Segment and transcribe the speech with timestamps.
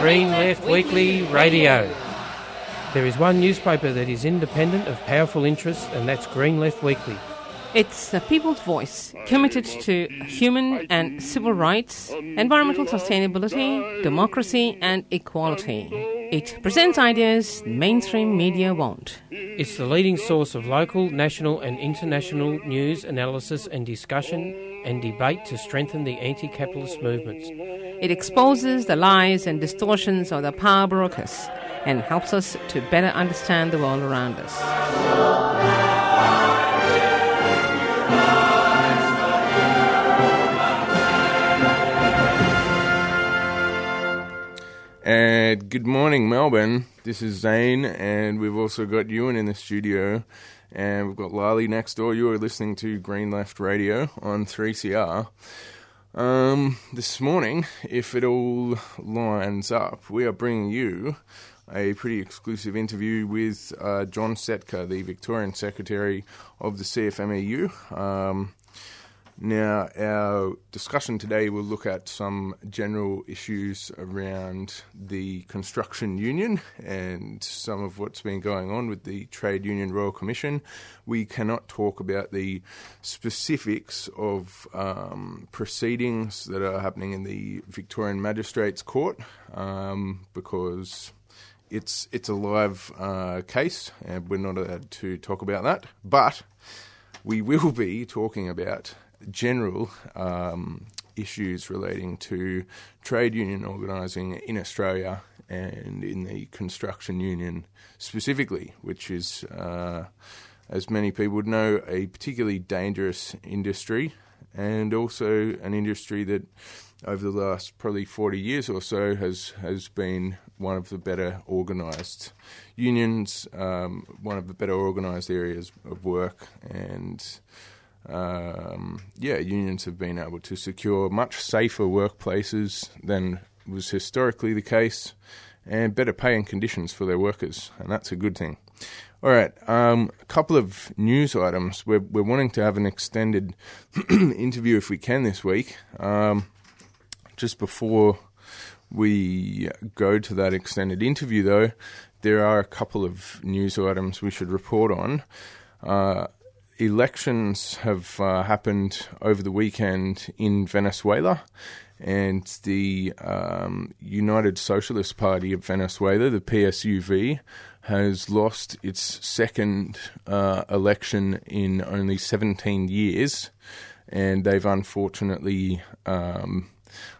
[0.00, 1.86] Green Left Weekly Radio.
[2.94, 7.18] There is one newspaper that is independent of powerful interests, and that's Green Left Weekly.
[7.72, 15.88] It's the people's voice, committed to human and civil rights, environmental sustainability, democracy, and equality.
[16.32, 19.22] It presents ideas mainstream media won't.
[19.30, 25.44] It's the leading source of local, national, and international news, analysis, and discussion and debate
[25.44, 27.48] to strengthen the anti capitalist movements.
[28.00, 31.46] It exposes the lies and distortions of the power brokers
[31.86, 34.58] and helps us to better understand the world around us.
[45.02, 46.84] And good morning, Melbourne.
[47.04, 50.24] This is Zane, and we've also got Ewan in the studio,
[50.70, 52.14] and we've got Lali next door.
[52.14, 55.28] You are listening to Green Left Radio on 3CR.
[56.14, 61.16] Um, this morning, if it all lines up, we are bringing you
[61.72, 66.26] a pretty exclusive interview with uh, John Setka, the Victorian Secretary
[66.60, 67.96] of the CFMEU.
[67.96, 68.52] Um,
[69.42, 77.42] now, our discussion today will look at some general issues around the construction union and
[77.42, 80.60] some of what's been going on with the Trade Union Royal Commission.
[81.06, 82.60] We cannot talk about the
[83.00, 89.18] specifics of um, proceedings that are happening in the Victorian Magistrates Court
[89.54, 91.12] um, because
[91.70, 95.86] it's it's a live uh, case and we're not allowed to talk about that.
[96.04, 96.42] But
[97.24, 98.94] we will be talking about
[99.30, 102.64] general um, issues relating to
[103.02, 107.66] trade union organising in Australia and in the construction union
[107.98, 110.04] specifically, which is, uh,
[110.68, 114.14] as many people would know, a particularly dangerous industry
[114.54, 116.46] and also an industry that
[117.04, 121.40] over the last probably 40 years or so has has been one of the better
[121.48, 122.32] organised
[122.76, 127.40] unions, um, one of the better organised areas of work, and
[128.08, 134.62] um, yeah, unions have been able to secure much safer workplaces than was historically the
[134.62, 135.14] case,
[135.66, 138.56] and better pay and conditions for their workers, and that's a good thing.
[139.22, 141.86] All right, um, a couple of news items.
[141.86, 143.54] We're, we're wanting to have an extended
[144.10, 145.76] interview if we can this week.
[145.98, 146.46] Um,
[147.36, 148.18] just before
[148.90, 151.72] we go to that extended interview, though,
[152.22, 155.22] there are a couple of news items we should report on.
[155.82, 156.28] Uh,
[156.80, 161.42] elections have uh, happened over the weekend in Venezuela,
[161.98, 167.40] and the um, United Socialist Party of Venezuela, the PSUV,
[167.82, 173.50] has lost its second uh, election in only 17 years,
[174.08, 176.70] and they've unfortunately um,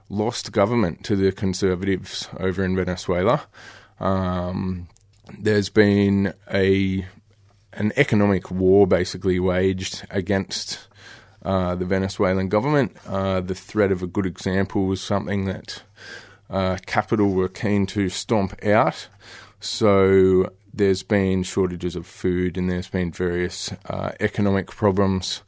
[0.09, 3.43] lost government to the conservatives over in Venezuela.
[3.99, 4.89] Um,
[5.39, 7.07] there's been a
[7.73, 10.89] an economic war basically waged against
[11.45, 12.97] uh, the Venezuelan government.
[13.07, 15.83] Uh, the threat of a good example was something that
[16.49, 19.09] uh, capital were keen to stomp out.
[19.61, 25.43] So there's been shortages of food and there's been various uh, economic problems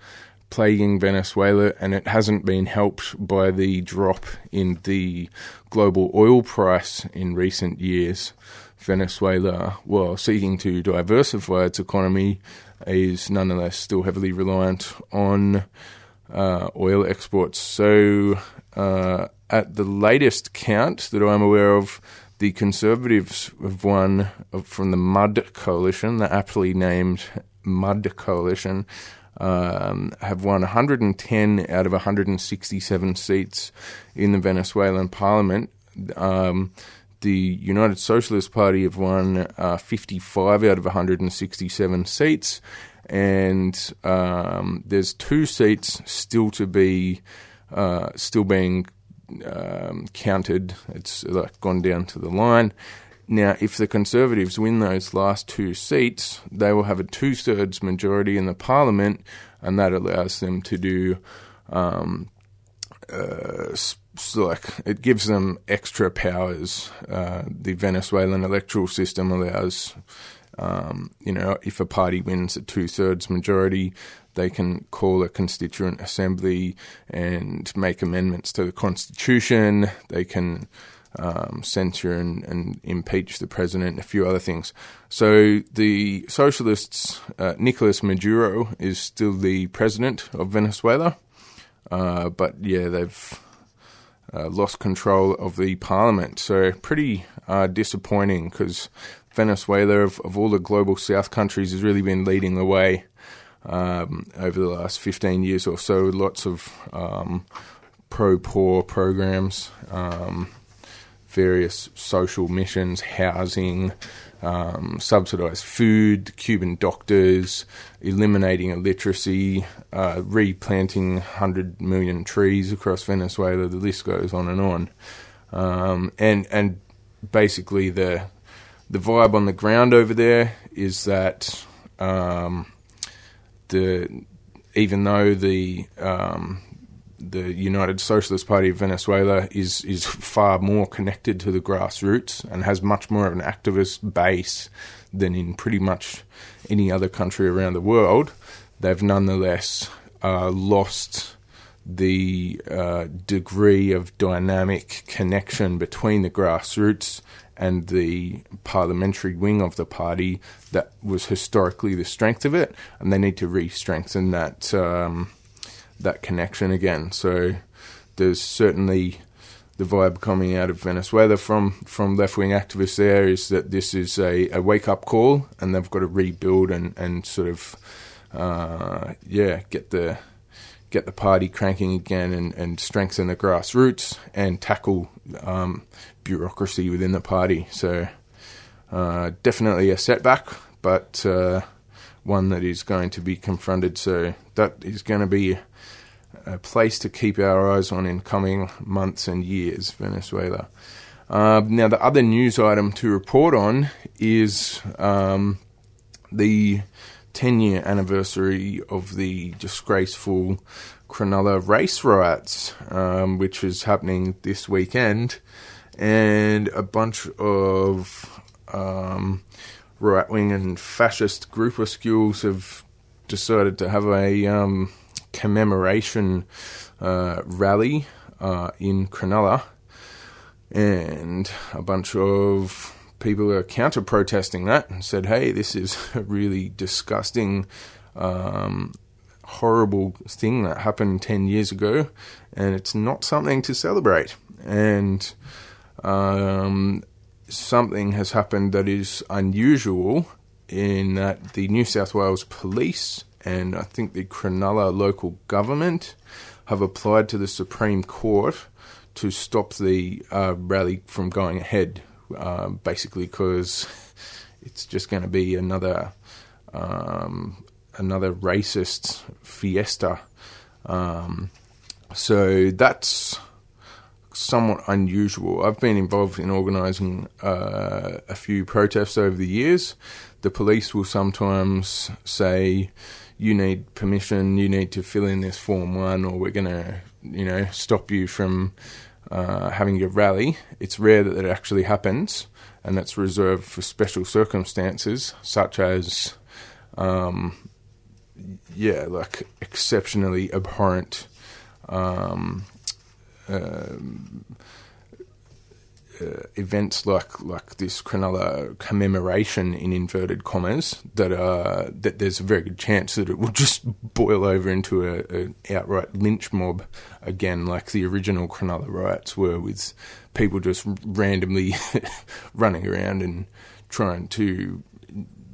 [0.53, 5.27] plaguing Venezuela, and it hasn't been helped by the drop in the
[5.71, 8.35] global oil price in recent years.
[8.83, 12.41] Venezuela, while seeking to diversify its economy,
[12.87, 15.65] is nonetheless still heavily reliant on
[16.33, 17.59] uh, oil exports.
[17.59, 18.39] So,
[18.75, 22.01] uh, at the latest count that I'm aware of,
[22.39, 24.29] the Conservatives have won
[24.65, 27.23] from the MUD coalition, the aptly named
[27.63, 28.87] MUD coalition,
[29.39, 33.73] um, have won 110 out of 167 seats
[34.15, 35.71] in the Venezuelan parliament.
[36.17, 36.73] Um,
[37.23, 42.61] the United Socialist Party have won uh, 55 out of 167 seats,
[43.07, 47.21] and um, there's two seats still to be
[47.73, 48.87] uh, still being
[49.47, 50.75] um, counted.
[50.89, 52.73] It's like gone down to the line.
[53.29, 57.83] Now, if the Conservatives win those last two seats, they will have a two thirds
[57.83, 59.25] majority in the Parliament,
[59.61, 61.19] and that allows them to do
[61.71, 62.29] um,
[63.11, 63.75] uh,
[64.35, 66.91] like it gives them extra powers.
[67.09, 69.95] Uh, the Venezuelan electoral system allows,
[70.59, 73.93] um, you know, if a party wins a two thirds majority,
[74.35, 76.77] they can call a constituent assembly
[77.09, 79.91] and make amendments to the constitution.
[80.09, 80.69] They can
[81.19, 84.73] um, censure and, and, impeach the president, and a few other things.
[85.11, 91.17] So the socialists, uh, Nicolas Maduro, is still the president of Venezuela.
[91.91, 93.41] Uh, but yeah, they've
[94.35, 96.39] uh, lost control of the parliament.
[96.39, 98.89] So pretty uh, disappointing because
[99.35, 103.05] Venezuela, of, of, all the global South countries, has really been leading the way
[103.65, 106.05] um, over the last 15 years or so.
[106.05, 107.45] Lots of um,
[108.11, 110.51] pro poor programs, um,
[111.29, 113.93] various social missions, housing,
[114.43, 117.65] um, subsidised food, Cuban doctors,
[118.01, 123.69] eliminating illiteracy, uh, replanting 100 million trees across Venezuela.
[123.69, 124.91] The list goes on and on.
[125.53, 126.81] Um, and and
[127.31, 128.25] basically the
[128.91, 131.65] the vibe on the ground over there is that
[131.99, 132.73] um,
[133.69, 134.25] the
[134.75, 136.63] even though the um,
[137.31, 142.65] the United Socialist Party of Venezuela is is far more connected to the grassroots and
[142.65, 144.69] has much more of an activist base
[145.13, 146.25] than in pretty much
[146.69, 148.33] any other country around the world.
[148.81, 149.89] They've nonetheless
[150.23, 151.37] uh, lost
[151.87, 157.21] the uh, degree of dynamic connection between the grassroots
[157.57, 160.41] and the parliamentary wing of the party
[160.73, 165.31] that was historically the strength of it, and they need to re-strengthen that um,
[166.03, 167.13] that connection again.
[167.13, 167.57] So
[168.17, 169.21] there's certainly
[169.79, 173.95] the vibe coming out of Venezuela from from left wing activists there is that this
[173.95, 177.77] is a, a wake up call, and they've got to rebuild and and sort of
[178.33, 180.19] uh, yeah get the
[180.91, 185.11] get the party cranking again and, and strengthen the grassroots and tackle
[185.41, 185.83] um,
[186.23, 187.67] bureaucracy within the party.
[187.71, 188.09] So
[188.93, 190.49] uh, definitely a setback,
[190.83, 191.63] but uh,
[192.25, 193.99] one that is going to be confronted.
[193.99, 195.59] So that is going to be
[196.47, 200.69] a place to keep our eyes on in coming months and years, Venezuela.
[201.29, 203.89] Uh, now, the other news item to report on
[204.19, 205.59] is um,
[206.31, 206.83] the
[207.33, 210.63] 10 year anniversary of the disgraceful
[211.09, 215.39] Cronulla race riots, um, which is happening this weekend,
[215.99, 218.43] and a bunch of
[218.73, 219.43] um,
[220.03, 222.85] right wing and fascist groupuscules have
[223.29, 224.93] decided to have a um,
[225.33, 226.45] commemoration
[227.01, 228.07] uh, rally
[228.41, 229.63] uh, in Cronulla,
[230.73, 236.23] and a bunch of people are counter protesting that and said, "Hey, this is a
[236.23, 237.67] really disgusting."
[238.15, 238.93] Um,
[239.45, 242.09] horrible thing that happened 10 years ago,
[242.53, 244.37] and it's not something to celebrate.
[244.65, 245.35] And
[246.05, 247.03] um,
[247.53, 250.27] something has happened that is unusual
[250.69, 256.15] in that the New South Wales Police and I think the Cronulla local government
[256.67, 258.67] have applied to the Supreme Court
[259.17, 262.03] to stop the uh, rally from going ahead,
[262.37, 263.87] uh, basically because
[264.63, 266.13] it's just going to be another
[266.73, 267.65] um,
[267.99, 270.21] another racist fiesta.
[270.87, 271.51] Um,
[272.15, 273.39] so that's
[274.35, 275.65] somewhat unusual.
[275.65, 279.95] I've been involved in organising uh, a few protests over the years.
[280.43, 282.91] The police will sometimes say,
[283.39, 287.01] you need permission, you need to fill in this form one, or we're going to,
[287.23, 288.73] you know, stop you from
[289.31, 290.59] uh, having your rally.
[290.79, 292.47] It's rare that it actually happens,
[292.85, 296.35] and that's reserved for special circumstances, such as,
[296.97, 297.57] um,
[298.75, 301.27] yeah, like exceptionally abhorrent.
[301.89, 302.65] Um,
[303.53, 303.97] uh,
[306.23, 312.45] uh, events like like this Cronulla commemoration in inverted commas that uh, that there's a
[312.45, 313.83] very good chance that it will just
[314.15, 316.85] boil over into a, a outright lynch mob
[317.23, 319.95] again, like the original Cronulla riots were, with
[320.35, 321.75] people just randomly
[322.55, 323.47] running around and
[323.89, 324.83] trying to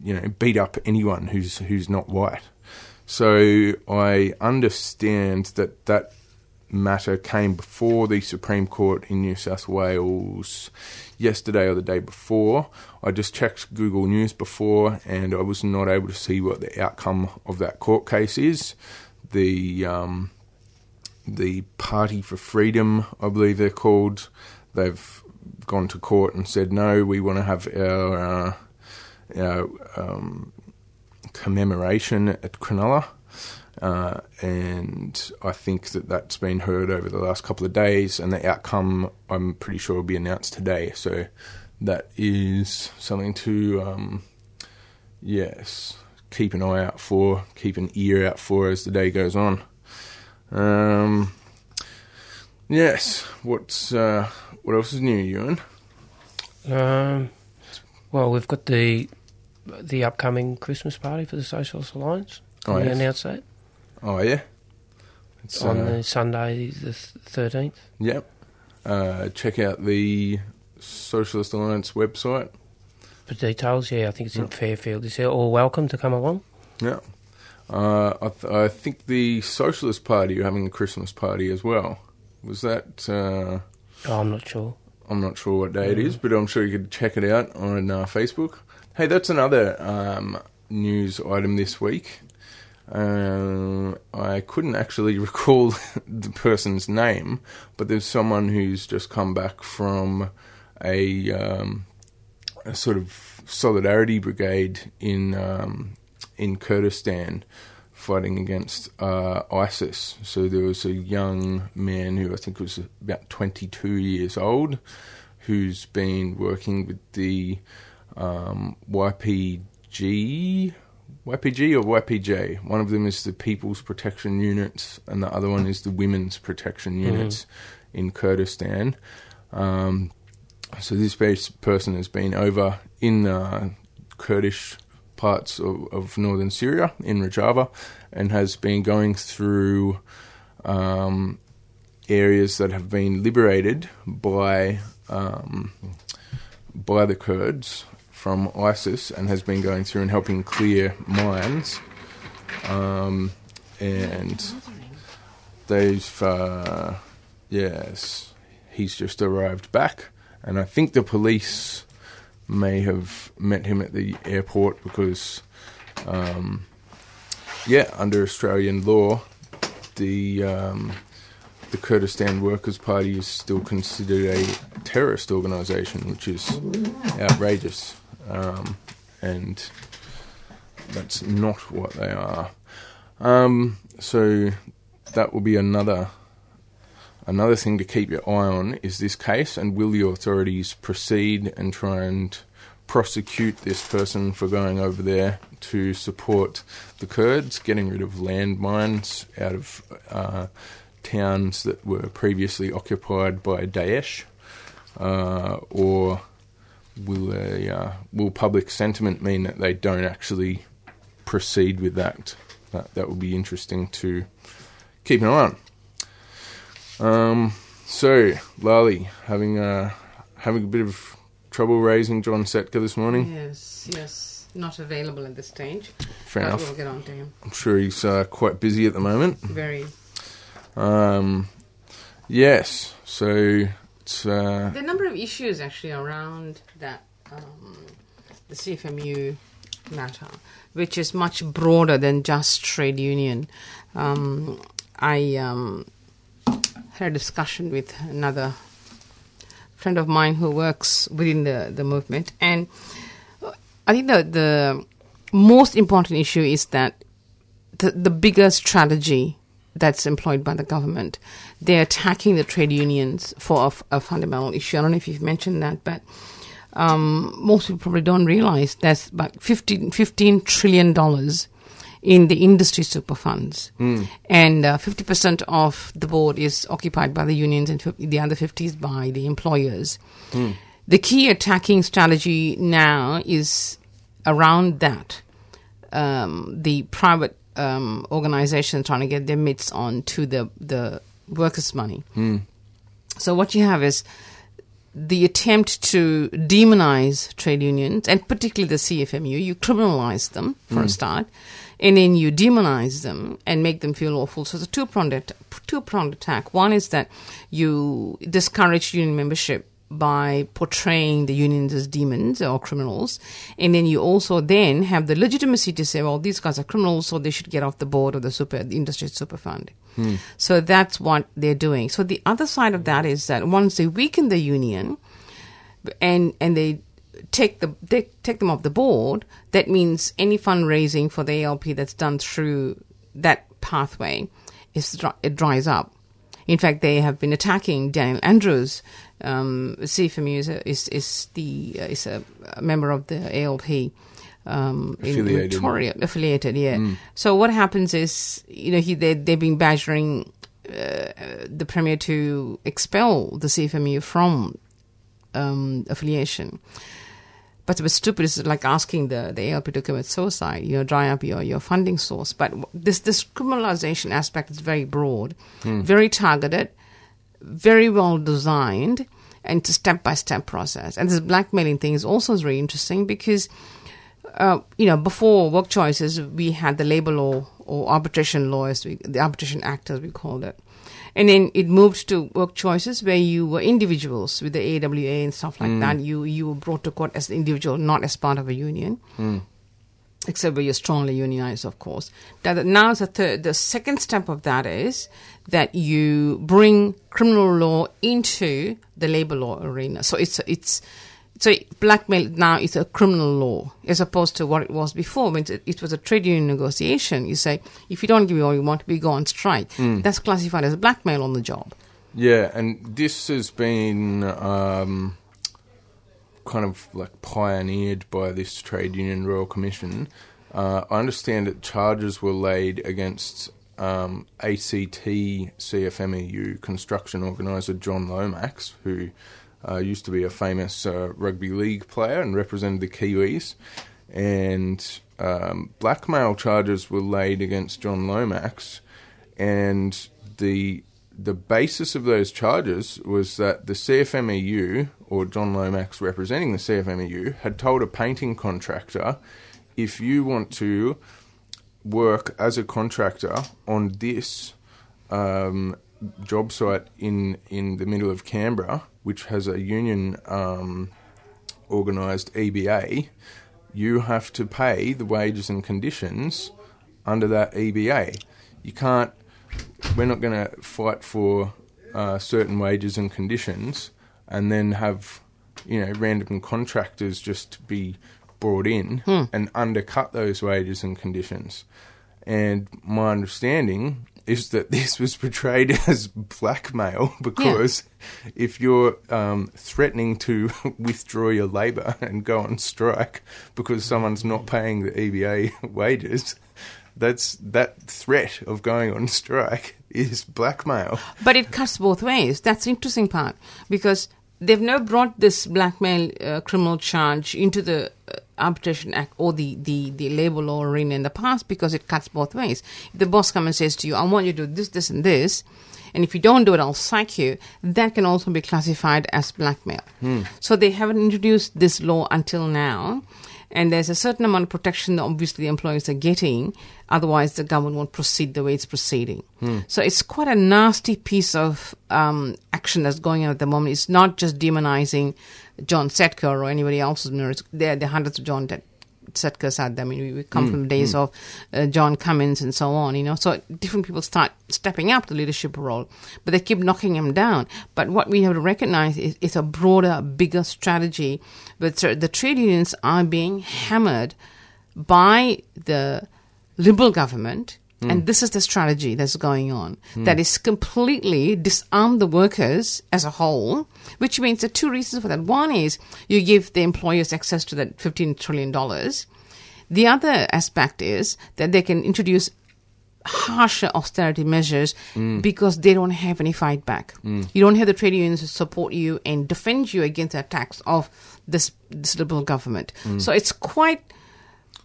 [0.02, 2.42] you know beat up anyone who's who's not white.
[3.06, 6.12] So I understand that that
[6.70, 10.70] matter came before the Supreme Court in New South Wales
[11.16, 12.68] yesterday or the day before.
[13.02, 16.80] I just checked Google News before and I was not able to see what the
[16.80, 18.74] outcome of that court case is.
[19.30, 20.30] The um,
[21.26, 24.28] the Party for Freedom, I believe they're called,
[24.74, 25.22] they've
[25.66, 28.52] gone to court and said no, we want to have our, uh,
[29.36, 30.52] our um,
[31.32, 33.06] commemoration at Cronulla.
[33.80, 38.32] Uh, and I think that that's been heard over the last couple of days, and
[38.32, 40.92] the outcome I'm pretty sure will be announced today.
[40.94, 41.26] So
[41.80, 44.22] that is something to, um,
[45.22, 45.96] yes,
[46.30, 49.62] keep an eye out for, keep an ear out for as the day goes on.
[50.50, 51.32] Um,
[52.68, 54.28] yes, what's uh,
[54.62, 55.60] what else is new, Ewan?
[56.68, 57.30] Um,
[58.10, 59.08] well, we've got the
[59.66, 62.40] the upcoming Christmas party for the Socialist Alliance.
[62.64, 62.96] Can oh, yes.
[62.96, 63.44] announce that?
[64.02, 64.40] Oh yeah,
[65.44, 67.78] it's on uh, the Sunday the thirteenth.
[68.00, 68.30] Yep.
[68.84, 70.38] uh, check out the
[70.78, 72.50] Socialist Alliance website.
[73.26, 75.04] For details, yeah, I think it's in Fairfield.
[75.04, 76.42] Is there all welcome to come along?
[76.80, 77.00] Yeah.
[77.70, 81.98] Uh, I, th- I think the Socialist Party are having a Christmas party as well.
[82.42, 83.06] Was that?
[83.08, 83.60] Uh,
[84.06, 84.74] Oh, I'm not sure.
[85.10, 87.54] I'm not sure what day it is, but I'm sure you could check it out
[87.56, 88.58] on uh, Facebook.
[88.94, 90.38] Hey, that's another um,
[90.70, 92.20] news item this week.
[92.90, 95.74] Uh, I couldn't actually recall
[96.06, 97.40] the person's name,
[97.76, 100.30] but there's someone who's just come back from
[100.82, 101.86] a, um,
[102.64, 105.94] a sort of solidarity brigade in um,
[106.36, 107.44] in Kurdistan
[107.92, 110.16] fighting against uh, ISIS.
[110.22, 114.78] So there was a young man who I think was about 22 years old
[115.40, 117.58] who's been working with the
[118.16, 120.74] um, YPG.
[121.28, 122.64] YPG or YPJ.
[122.64, 126.38] One of them is the People's Protection Units, and the other one is the Women's
[126.38, 127.44] Protection Units
[127.92, 128.96] in Kurdistan.
[129.52, 130.10] Um,
[130.80, 133.70] so this person has been over in uh,
[134.16, 134.78] Kurdish
[135.16, 137.68] parts of, of northern Syria in Rojava
[138.10, 140.00] and has been going through
[140.64, 141.38] um,
[142.08, 144.78] areas that have been liberated by
[145.10, 145.72] um,
[146.74, 147.84] by the Kurds
[148.18, 151.78] from ISIS and has been going through and helping clear mines.
[152.64, 153.30] Um,
[153.78, 154.44] and
[155.68, 156.94] they've, uh,
[157.48, 158.34] yes,
[158.72, 160.06] he's just arrived back.
[160.42, 161.84] And I think the police
[162.48, 165.42] may have met him at the airport because,
[166.04, 166.66] um,
[167.68, 169.20] yeah, under Australian law,
[169.94, 170.92] the um,
[171.70, 174.44] the Kurdistan Workers' Party is still considered a
[174.84, 176.60] terrorist organisation, which is
[177.20, 177.94] outrageous,
[178.28, 178.76] um,
[179.22, 179.70] and
[180.88, 182.50] that's not what they are.
[183.20, 184.50] Um, so
[185.14, 186.08] that will be another
[187.26, 191.52] another thing to keep your eye on is this case, and will the authorities proceed
[191.56, 192.38] and try and
[192.86, 196.62] prosecute this person for going over there to support
[197.00, 200.46] the Kurds, getting rid of landmines out of uh,
[201.02, 204.24] towns that were previously occupied by Daesh,
[204.98, 206.22] uh, or
[207.04, 210.64] will a, uh, will public sentiment mean that they don't actually
[211.24, 212.36] proceed with that?
[212.72, 214.24] That that would be interesting to
[215.04, 215.52] keep an eye
[217.00, 217.06] on.
[217.06, 217.52] Um,
[217.86, 219.90] so Lali having uh,
[220.36, 221.16] having a bit of
[221.50, 223.32] trouble raising John Setka this morning.
[223.32, 224.46] Yes, yes.
[224.54, 225.90] Not available at this stage.
[226.24, 226.62] Fair enough.
[226.62, 227.32] We'll get on to him.
[227.44, 229.38] I'm sure he's uh, quite busy at the moment.
[229.40, 229.86] Very.
[230.76, 231.48] Um,
[232.28, 233.64] yes, so
[234.08, 237.84] it's uh, a number of issues actually around that um,
[238.48, 239.36] the CFMU
[239.90, 240.26] matter,
[240.72, 243.48] which is much broader than just trade union.
[243.94, 244.62] Um,
[244.98, 245.84] I um,
[246.92, 248.54] had a discussion with another
[249.76, 252.66] friend of mine who works within the, the movement, and
[253.86, 254.86] I think the the
[255.34, 257.04] most important issue is that
[257.76, 259.37] the the bigger strategy
[259.78, 261.18] that's employed by the government.
[261.60, 264.78] They're attacking the trade unions for a, f- a fundamental issue.
[264.78, 266.02] I don't know if you've mentioned that, but
[266.74, 271.48] um, most people probably don't realize there's about 15, 15 trillion dollars
[272.02, 273.72] in the industry super funds,
[274.30, 278.64] and uh, 50% of the board is occupied by the unions, and the other 50
[278.64, 279.98] is by the employers.
[280.86, 283.78] The key attacking strategy now is
[284.26, 285.20] around that
[285.92, 291.74] um, the private um, organization trying to get their mitts on to the the workers'
[291.74, 292.02] money.
[293.18, 294.04] So what you have is
[294.94, 299.42] the attempt to demonize trade unions and particularly the CFMU.
[299.42, 301.26] You criminalize them for a start,
[301.80, 304.44] and then you demonize them and make them feel awful.
[304.44, 305.32] So it's a two pronged
[305.66, 306.54] two pronged attack.
[306.54, 307.08] One is that
[307.50, 313.18] you discourage union membership by portraying the unions as demons or criminals.
[313.58, 317.06] And then you also then have the legitimacy to say, well, these guys are criminals,
[317.06, 319.70] so they should get off the board of the super the industry super fund.
[319.96, 320.16] Hmm.
[320.36, 321.88] So that's what they're doing.
[321.88, 324.98] So the other side of that is that once they weaken the union
[326.00, 326.80] and and they
[327.30, 331.64] take the they take them off the board, that means any fundraising for the ALP
[331.64, 332.82] that's done through
[333.14, 334.28] that pathway
[334.74, 335.92] is it dries up.
[336.46, 338.82] In fact, they have been attacking Daniel Andrews.
[339.22, 342.22] Um, CFMU is, a, is, is the uh, is a,
[342.60, 343.92] member of the ALP.
[344.46, 346.94] Um, in Victoria, affiliated, yeah.
[347.14, 350.32] So what happens is, you know, he they they've been badgering
[350.68, 351.12] uh,
[351.46, 354.56] the premier to expel the CFMU from
[355.34, 356.58] um, affiliation.
[357.64, 358.24] But it was stupid.
[358.24, 361.60] It's like asking the, the ALP to commit suicide, you know, dry up your, your
[361.60, 362.32] funding source.
[362.32, 366.70] But this, this criminalization aspect is very broad, very targeted.
[367.40, 369.06] Very well designed
[369.44, 370.98] and it's a step by step process.
[370.98, 373.48] And this blackmailing thing is also really interesting because,
[374.34, 378.84] uh, you know, before work choices, we had the labor law or arbitration law, as
[378.84, 380.58] we, the arbitration act as we called it.
[381.14, 385.34] And then it moved to work choices where you were individuals with the AWA and
[385.34, 385.98] stuff like that.
[385.98, 389.00] You you were brought to court as an individual, not as part of a union
[390.28, 392.10] except where you're strongly unionized, of course.
[392.42, 395.08] That now the third, the second step of that is
[395.48, 400.02] that you bring criminal law into the labor law arena.
[400.02, 400.82] So it's it's
[401.38, 405.30] so blackmail now is a criminal law as opposed to what it was before.
[405.30, 408.54] When it, was a trade union negotiation, you say if you don't give me all
[408.54, 409.70] you want, we go on strike.
[409.76, 411.74] That's classified as blackmail on the job.
[412.14, 415.16] Yeah, and this has been um,
[416.44, 420.08] kind of like pioneered by this trade union royal commission.
[420.52, 428.74] Uh, I understand that charges were laid against um, ACT CFMEU construction organiser John Lomax,
[428.84, 429.10] who
[429.68, 433.54] uh, used to be a famous uh, rugby league player and represented the Kiwis.
[434.10, 438.80] And um, blackmail charges were laid against John Lomax,
[439.36, 440.08] and
[440.38, 440.82] the
[441.20, 447.34] the basis of those charges was that the CFMEU, or John Lomax representing the CFMEU,
[447.38, 449.18] had told a painting contractor
[449.76, 450.96] if you want to
[451.84, 453.34] work as a contractor
[453.66, 454.54] on this
[455.10, 455.76] um,
[456.22, 460.90] job site in, in the middle of Canberra, which has a union um,
[461.70, 463.08] organised EBA,
[463.74, 466.50] you have to pay the wages and conditions
[467.06, 468.22] under that EBA.
[468.62, 469.12] You can't
[469.96, 471.54] we're not going to fight for
[471.94, 473.90] uh, certain wages and conditions
[474.28, 475.20] and then have
[475.66, 477.96] you know random contractors just be
[478.40, 481.64] brought in and undercut those wages and conditions.
[482.26, 487.84] And my understanding is that this was portrayed as blackmail because
[488.36, 493.22] if you're um, threatening to withdraw your labour and go on strike
[493.54, 496.36] because someone's not paying the EBA wages,
[496.96, 500.98] that's that threat of going on strike is blackmail.
[501.24, 502.40] But it cuts both ways.
[502.40, 503.36] That's the interesting part
[503.70, 504.08] because
[504.40, 509.56] they've now brought this blackmail uh, criminal charge into the uh, arbitration act or the,
[509.60, 512.62] the, the labor law arena in the past because it cuts both ways.
[512.92, 514.90] If the boss comes and says to you, I want you to do this, this,
[514.90, 515.44] and this,
[515.94, 519.32] and if you don't do it, I'll sack you, that can also be classified as
[519.32, 519.80] blackmail.
[520.00, 520.22] Hmm.
[520.40, 523.02] So they haven't introduced this law until now.
[523.50, 526.54] And there's a certain amount of protection that obviously the employers are getting.
[526.90, 529.22] Otherwise, the government won't proceed the way it's proceeding.
[529.68, 533.72] So it's quite a nasty piece of um, action that's going on at the moment.
[533.72, 535.14] It's not just demonizing
[535.64, 537.10] John Setka or anybody else's.
[537.52, 538.46] There, are hundreds of John
[539.58, 539.84] Out there.
[539.84, 541.10] I mean, we, come from the days of
[541.52, 543.14] uh, John Cummins and so on, you know.
[543.14, 545.88] So different people start stepping up the leadership role,
[546.24, 547.46] but they keep knocking him down.
[547.74, 551.20] But what we have to recognize is it's a broader, bigger strategy.
[551.58, 554.14] But the trade unions are being hammered
[554.74, 556.06] by the
[556.56, 557.58] liberal government.
[557.80, 557.90] Mm.
[557.90, 560.20] And this is the strategy that's going on that mm.
[560.20, 565.08] is completely disarm the workers as a whole, which means there are two reasons for
[565.08, 565.20] that.
[565.20, 568.50] One is you give the employers access to that $15 trillion.
[569.70, 572.30] The other aspect is that they can introduce
[573.06, 575.22] harsher austerity measures mm.
[575.22, 576.94] because they don't have any fight back.
[577.32, 580.60] You don't have the trade unions to support you and defend you against the attacks
[580.66, 580.90] of
[581.28, 582.72] this, this liberal government.
[582.98, 583.82] So it's quite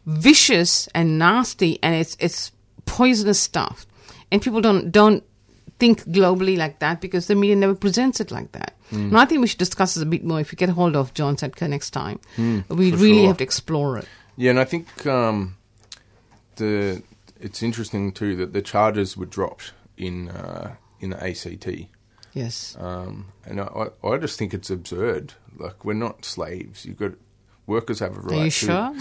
[0.06, 2.52] vicious and nasty and it's it's
[2.98, 3.86] poisonous stuff.
[4.32, 5.24] And people don't don't
[5.80, 8.74] think globally like that because the media never presents it like that.
[8.92, 10.96] And I think we should discuss this a bit more if we get a hold
[10.96, 12.20] of John Setka next time.
[12.38, 13.28] we really sure.
[13.28, 14.08] have to explore it.
[14.38, 15.56] Yeah, and I think um,
[16.58, 17.02] the
[17.40, 21.68] it's interesting too that the charges were dropped in uh, in the ACT,
[22.34, 22.78] Yes.
[22.80, 25.34] um, and I, I I just think it's absurd.
[25.58, 26.86] Like we're not slaves.
[26.86, 27.14] You've got
[27.68, 28.40] workers have a right.
[28.40, 28.92] Are you to, sure?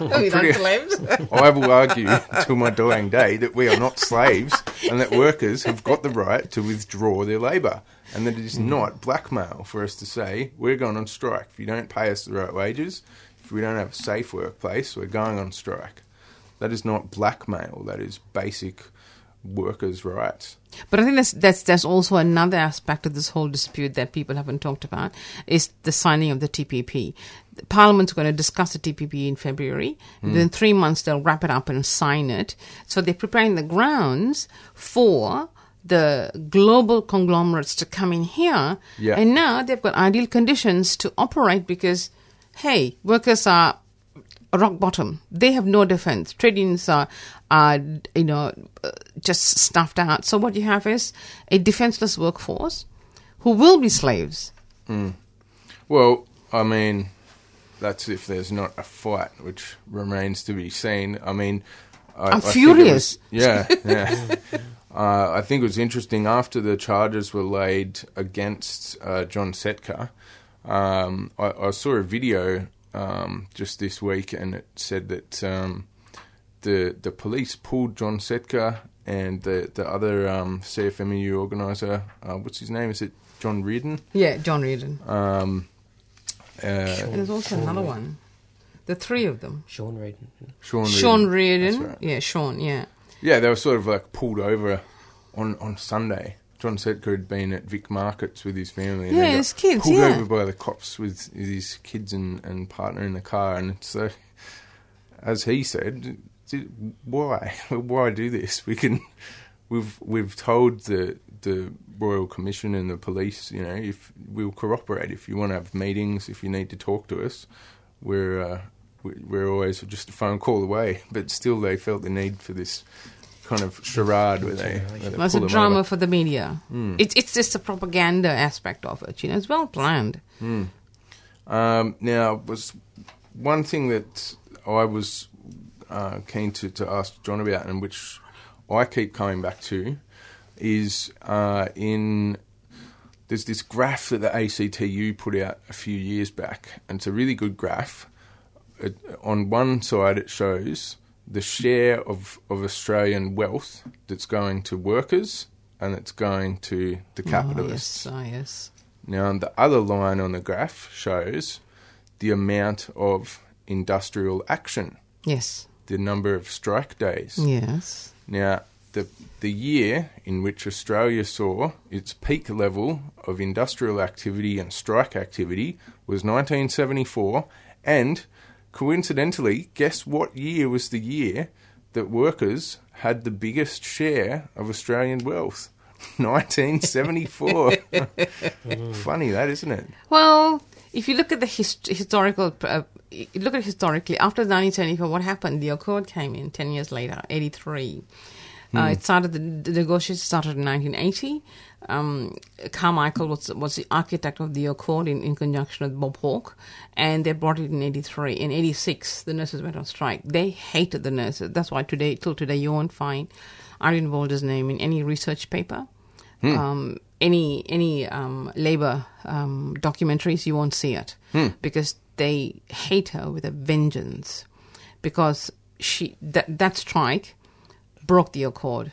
[0.00, 1.00] we Pretty- slaves.
[1.32, 2.08] I will argue
[2.42, 4.54] till my dying day that we are not slaves
[4.90, 7.82] and that workers have got the right to withdraw their labour.
[8.14, 11.48] And that it is not blackmail for us to say, we're going on strike.
[11.52, 13.02] If you don't pay us the right wages,
[13.44, 16.02] if we don't have a safe workplace, we're going on strike.
[16.60, 18.84] That is not blackmail, that is basic
[19.44, 20.56] workers' rights.
[20.90, 24.36] But I think that's that's that's also another aspect of this whole dispute that people
[24.36, 25.12] haven't talked about
[25.46, 27.14] is the signing of the TPP.
[27.54, 29.96] The Parliament's going to discuss the TPP in February.
[30.20, 30.28] Hmm.
[30.28, 32.54] Within three months, they'll wrap it up and sign it.
[32.86, 35.48] So they're preparing the grounds for
[35.84, 38.78] the global conglomerates to come in here.
[38.98, 39.18] Yeah.
[39.18, 42.10] And now they've got ideal conditions to operate because,
[42.56, 43.78] hey, workers are
[44.58, 45.20] rock bottom.
[45.30, 46.32] They have no defense.
[46.32, 47.08] Trade unions are,
[47.50, 47.78] are
[48.14, 48.52] you know,
[48.84, 48.90] uh,
[49.20, 50.24] just stuffed out.
[50.24, 51.12] So what you have is
[51.50, 52.86] a defenseless workforce
[53.40, 54.52] who will be slaves.
[55.88, 57.10] Well, I mean,
[57.80, 61.18] that's if there's not a fight, which remains to be seen.
[61.22, 61.62] I mean,
[62.16, 63.18] I, I'm I furious.
[63.30, 64.34] was- yeah, yeah.
[64.94, 70.10] uh, I think it was interesting after the charges were laid against uh, John Setka.
[70.64, 75.86] Um, I, I saw a video um, just this week, and it said that um,
[76.62, 82.02] the the police pulled John Setka and the the other um, CFMEU organizer.
[82.22, 82.90] Uh, what's his name?
[82.90, 84.00] Is it John Reardon?
[84.12, 84.98] Yeah, John Reardon.
[85.06, 85.68] Um,
[86.62, 88.18] uh, And there's also another one.
[88.86, 89.64] The three of them.
[89.66, 90.30] Sean Reardon.
[90.60, 91.72] Sean, Sean Reardon.
[91.80, 91.88] Reardon.
[91.88, 91.98] Right.
[92.00, 92.84] Yeah, Sean, yeah.
[93.20, 94.80] Yeah, they were sort of like pulled over
[95.34, 96.36] on, on Sunday.
[96.58, 99.08] John Setka had been at Vic Markets with his family.
[99.08, 100.16] And Yeah, his kids, Pulled yeah.
[100.16, 103.56] over by the cops with his kids and, and partner in the car.
[103.56, 104.16] And it's like,
[105.22, 106.18] as he said,
[107.04, 107.54] why?
[107.70, 108.66] Why do this?
[108.66, 109.00] We can.
[109.68, 115.10] We've we've told the the Royal Commission and the police, you know, if we'll cooperate.
[115.10, 117.48] If you want to have meetings, if you need to talk to us,
[118.00, 118.60] we're uh,
[119.02, 121.02] we're always just a phone call away.
[121.10, 122.84] But still, they felt the need for this
[123.46, 125.84] kind of charade where they, where they That's a drama over.
[125.84, 126.60] for the media.
[126.98, 129.22] It's it's just a propaganda aspect of it.
[129.22, 130.20] You know, it's well planned.
[131.46, 132.72] Um, now, was
[133.34, 134.34] one thing that
[134.66, 135.28] I was
[135.88, 138.18] uh, keen to, to ask John about, and which
[138.68, 139.96] I keep coming back to,
[140.56, 142.36] is uh, in
[143.28, 147.12] there's this graph that the ACTU put out a few years back, and it's a
[147.12, 148.08] really good graph.
[148.78, 150.96] It, on one side, it shows
[151.26, 155.46] the share of, of Australian wealth that's going to workers
[155.80, 158.06] and it's going to the ah, capitalists.
[158.06, 158.70] Oh, yes, oh, yes.
[159.06, 161.60] Now, the other line on the graph shows
[162.18, 165.66] the amount of industrial action, Yes.
[165.86, 167.38] the number of strike days.
[167.38, 168.12] Yes.
[168.26, 168.62] Now,
[168.92, 169.06] the
[169.40, 175.78] the year in which Australia saw its peak level of industrial activity and strike activity
[176.06, 177.44] was 1974,
[177.84, 178.24] and
[178.76, 181.48] coincidentally, guess what year was the year
[181.94, 185.70] that workers had the biggest share of Australian wealth?
[186.18, 187.72] 1974.
[188.92, 189.86] Funny that, isn't it?
[190.10, 190.62] Well,
[190.92, 192.82] if you look at the hist- historical, uh,
[193.34, 195.62] look at historically, after 1974, what happened?
[195.62, 198.02] The Accord came in 10 years later, 83.
[198.74, 201.42] Uh, it started, the, the negotiations started in 1980.
[201.88, 202.36] Um,
[202.72, 206.56] Carmichael was, was the architect of the Accord in, in conjunction with Bob Hawke,
[206.96, 208.32] and they brought it in 83.
[208.34, 210.22] In 86, the nurses went on strike.
[210.24, 211.52] They hated the nurses.
[211.52, 213.28] That's why today, till today, you won't find
[213.80, 215.86] Irene Walder's name in any research paper
[216.42, 221.16] um, any any um, labor um, documentaries, you won't see it
[221.62, 224.44] because they hate her with a vengeance
[225.02, 227.34] because she that that strike
[228.06, 228.92] broke the accord.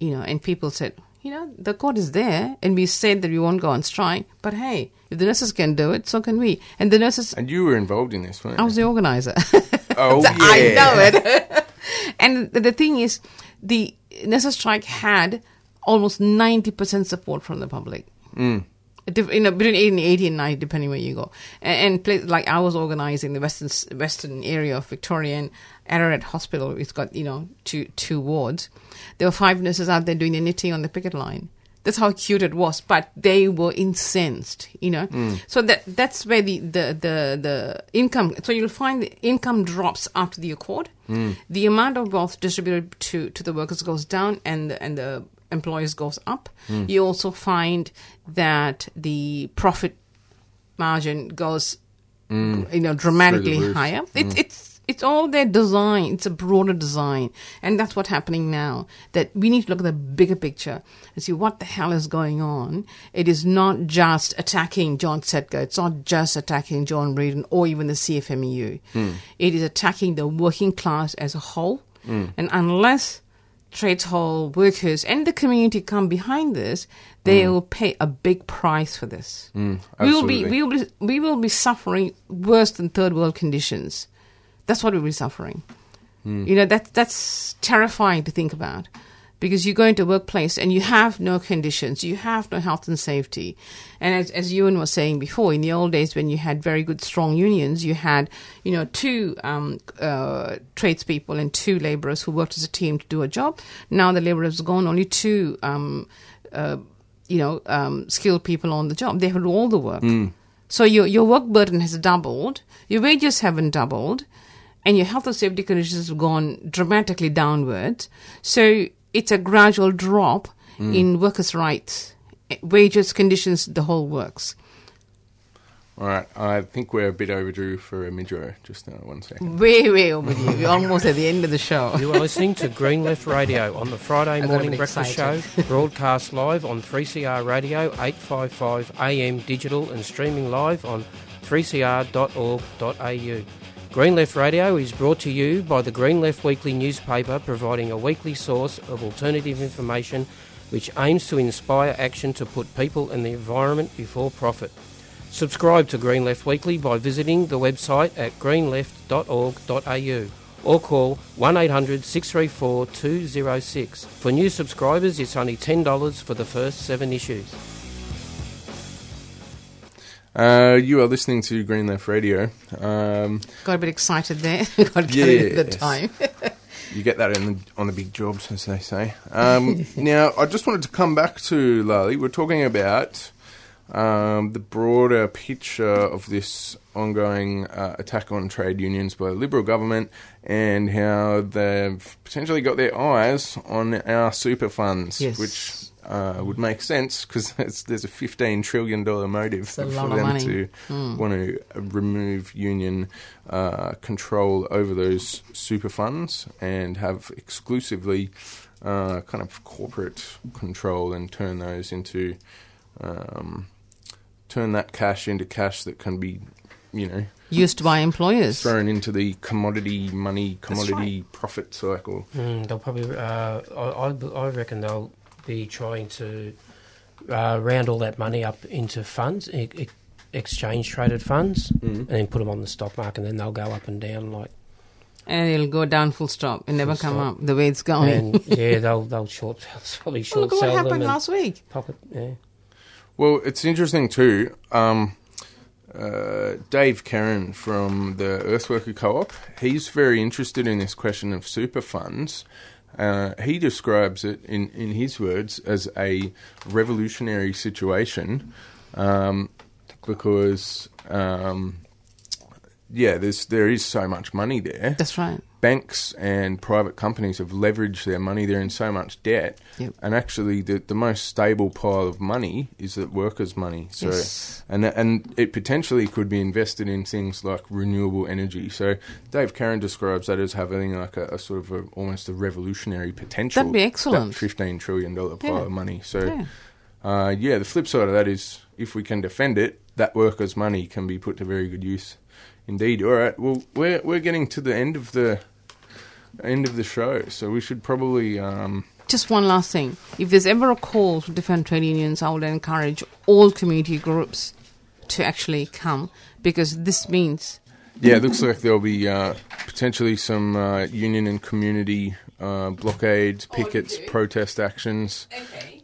[0.00, 3.30] You know, and people said, you know, the accord is there, and we said that
[3.30, 4.26] we won't go on strike.
[4.42, 6.60] But hey, if the nurses can do it, so can we.
[6.78, 9.32] And the nurses, And you were involved in this, weren't I was the organizer.
[9.96, 10.36] oh, So yeah.
[10.40, 11.66] I know it.
[12.20, 13.20] and the, the thing is,
[13.62, 13.94] the
[14.26, 15.42] nurses strike had
[15.84, 18.06] almost 90% support from the public.
[18.36, 18.64] Mm.
[19.06, 21.30] You know, between 80 and 80 and 90, depending where you go.
[21.60, 25.50] And, and places like I was organizing the western western area of Victoria and
[25.86, 26.76] Ararat Hospital.
[26.76, 28.70] It's got, you know, two, two wards.
[29.18, 31.50] There were five nurses out there doing the knitting on the picket line.
[31.84, 35.04] That's how cute it was, but they were incensed, you know.
[35.04, 35.34] Hmm.
[35.46, 38.34] So that that's where the, the, the, the income.
[38.42, 40.88] So you'll find the income drops after the accord.
[41.06, 41.32] Hmm.
[41.50, 45.24] The amount of wealth distributed to, to the workers goes down, and the, and the
[45.50, 46.48] employers goes up.
[46.68, 47.90] You also find
[48.28, 49.96] that the profit
[50.76, 51.78] margin goes,
[52.30, 54.02] you know, dramatically higher.
[54.14, 56.14] It's it's it's all their design.
[56.14, 57.30] It's a broader design,
[57.62, 58.86] and that's what's happening now.
[59.12, 60.82] That we need to look at the bigger picture
[61.14, 62.84] and see what the hell is going on.
[63.12, 65.62] It is not just attacking John Setka.
[65.62, 68.80] It's not just attacking John Reardon or even the CFMEU.
[69.38, 71.82] It is attacking the working class as a whole,
[72.36, 73.20] and unless
[73.74, 76.86] trades hall workers and the community come behind this,
[77.24, 77.50] they mm.
[77.50, 79.50] will pay a big price for this.
[79.54, 83.34] Mm, we will be we will be we will be suffering worse than third world
[83.34, 84.06] conditions.
[84.66, 85.62] That's what we'll be suffering.
[86.24, 86.46] Mm.
[86.46, 88.88] You know that that's terrifying to think about.
[89.44, 92.88] Because you go into a workplace and you have no conditions, you have no health
[92.88, 93.58] and safety.
[94.00, 96.82] And as, as Ewan was saying before, in the old days when you had very
[96.82, 98.30] good, strong unions, you had,
[98.62, 103.06] you know, two um, uh, tradespeople and two laborers who worked as a team to
[103.08, 103.60] do a job.
[103.90, 106.08] Now the laborers gone, only two, um,
[106.50, 106.78] uh,
[107.28, 109.20] you know, um, skilled people on the job.
[109.20, 110.02] They have all the work.
[110.68, 114.24] So your your work burden has doubled, your wages haven't doubled,
[114.86, 118.08] and your health and safety conditions have gone dramatically downwards.
[118.40, 120.48] So it's a gradual drop
[120.78, 122.14] in workers' rights,
[122.50, 124.56] eh, wages, conditions, the whole works.
[125.96, 128.54] All right, I think we're a bit overdue for a midro.
[128.64, 129.60] Just now, one second.
[129.60, 130.44] Way, way overdue.
[130.46, 131.94] We're almost at the end of the show.
[131.96, 135.44] You are listening to Green Left Radio on the Friday morning breakfast excited.
[135.44, 141.04] show, broadcast live on 3CR Radio, 855 AM digital, and streaming live on
[141.42, 143.44] 3cr.org.au.
[143.94, 147.96] Green Left Radio is brought to you by the Green Left Weekly newspaper, providing a
[147.96, 150.26] weekly source of alternative information
[150.70, 154.72] which aims to inspire action to put people and the environment before profit.
[155.30, 160.26] Subscribe to Green Left Weekly by visiting the website at greenleft.org.au
[160.64, 164.04] or call 1800 634 206.
[164.06, 167.54] For new subscribers, it's only $10 for the first seven issues.
[170.34, 172.50] Uh, you are listening to Green Left Radio.
[172.80, 174.64] Um, Got a bit excited there.
[174.76, 176.10] Got at the time.
[176.92, 179.14] you get that in the, on the big jobs, as they say.
[179.30, 182.16] Um, now, I just wanted to come back to Lali.
[182.16, 183.30] We're talking about
[183.92, 189.62] um, the broader picture of this ongoing uh, attack on trade unions by the Liberal
[189.62, 190.10] government
[190.42, 195.38] and how they've potentially got their eyes on our super funds, Yes.
[195.38, 197.52] which uh, would make sense because
[197.84, 200.40] there's a $15 trillion motive for them money.
[200.40, 200.68] to
[201.16, 203.08] want to remove union
[203.50, 208.30] uh, control over those super funds and have exclusively
[208.82, 212.36] uh, kind of corporate control and turn those into
[213.00, 213.66] um,
[214.48, 216.40] turn that cash into cash that can be
[216.92, 218.62] you know Used by employers.
[218.62, 222.26] thrown into the commodity money That's commodity profit cycle.
[222.34, 225.12] Mm, they'll probably, uh, I, I, I reckon they'll
[225.46, 226.52] be trying to
[227.28, 229.88] uh, round all that money up into funds, e- e-
[230.32, 233.64] exchange traded funds, and then put them on the stock market, and then they'll go
[233.64, 234.50] up and down like.
[235.26, 237.34] And it'll go down full stop and never Full come stop.
[237.40, 238.34] up the way it's going.
[238.34, 239.66] And yeah, they'll they'll short
[240.00, 241.62] probably short Well, short look at what happened last week.
[241.70, 241.96] pocket.
[242.12, 242.30] Yeah.
[243.16, 244.54] Well, it's interesting too.
[244.70, 245.16] Um,
[245.94, 251.80] uh, Dave Kerin from the Earthworker Co-op, he's very interested in this question of super
[251.80, 252.44] funds.
[252.98, 256.32] Uh, he describes it in, in his words as a
[256.66, 258.52] revolutionary situation
[258.94, 259.50] um,
[260.06, 261.78] because, um,
[262.90, 264.94] yeah, there's there is so much money there.
[264.98, 265.40] That's right.
[265.64, 268.44] Banks and private companies have leveraged their money.
[268.44, 269.94] They're in so much debt, Yep.
[270.02, 273.88] and actually, the the most stable pile of money is the workers' money.
[273.90, 274.62] So, Yes.
[274.68, 278.68] and and it potentially could be invested in things like renewable energy.
[278.68, 278.96] So,
[279.30, 283.12] Dave Kerin describes that as having like a, a sort of a, almost a revolutionary
[283.12, 283.62] potential.
[283.62, 284.32] That'd be excellent.
[284.32, 285.62] That fifteen trillion dollar pile Yeah.
[285.62, 286.00] of money.
[286.04, 286.44] So, Yeah.
[287.10, 290.56] uh, yeah, the flip side of that is if we can defend it, that workers'
[290.58, 292.18] money can be put to very good use.
[292.66, 293.02] Indeed.
[293.02, 293.38] All right.
[293.38, 295.40] Well, we're we're getting to the end of the
[296.42, 298.38] end of the show, so we should probably.
[298.38, 299.96] Um, Just one last thing.
[300.18, 304.54] If there's ever a call to defend trade unions, I would encourage all community groups
[305.08, 306.10] to actually come
[306.42, 307.60] because this means
[308.00, 309.34] yeah, it looks like there'll be uh,
[309.66, 315.28] potentially some uh, union and community uh, blockades, pickets, protest actions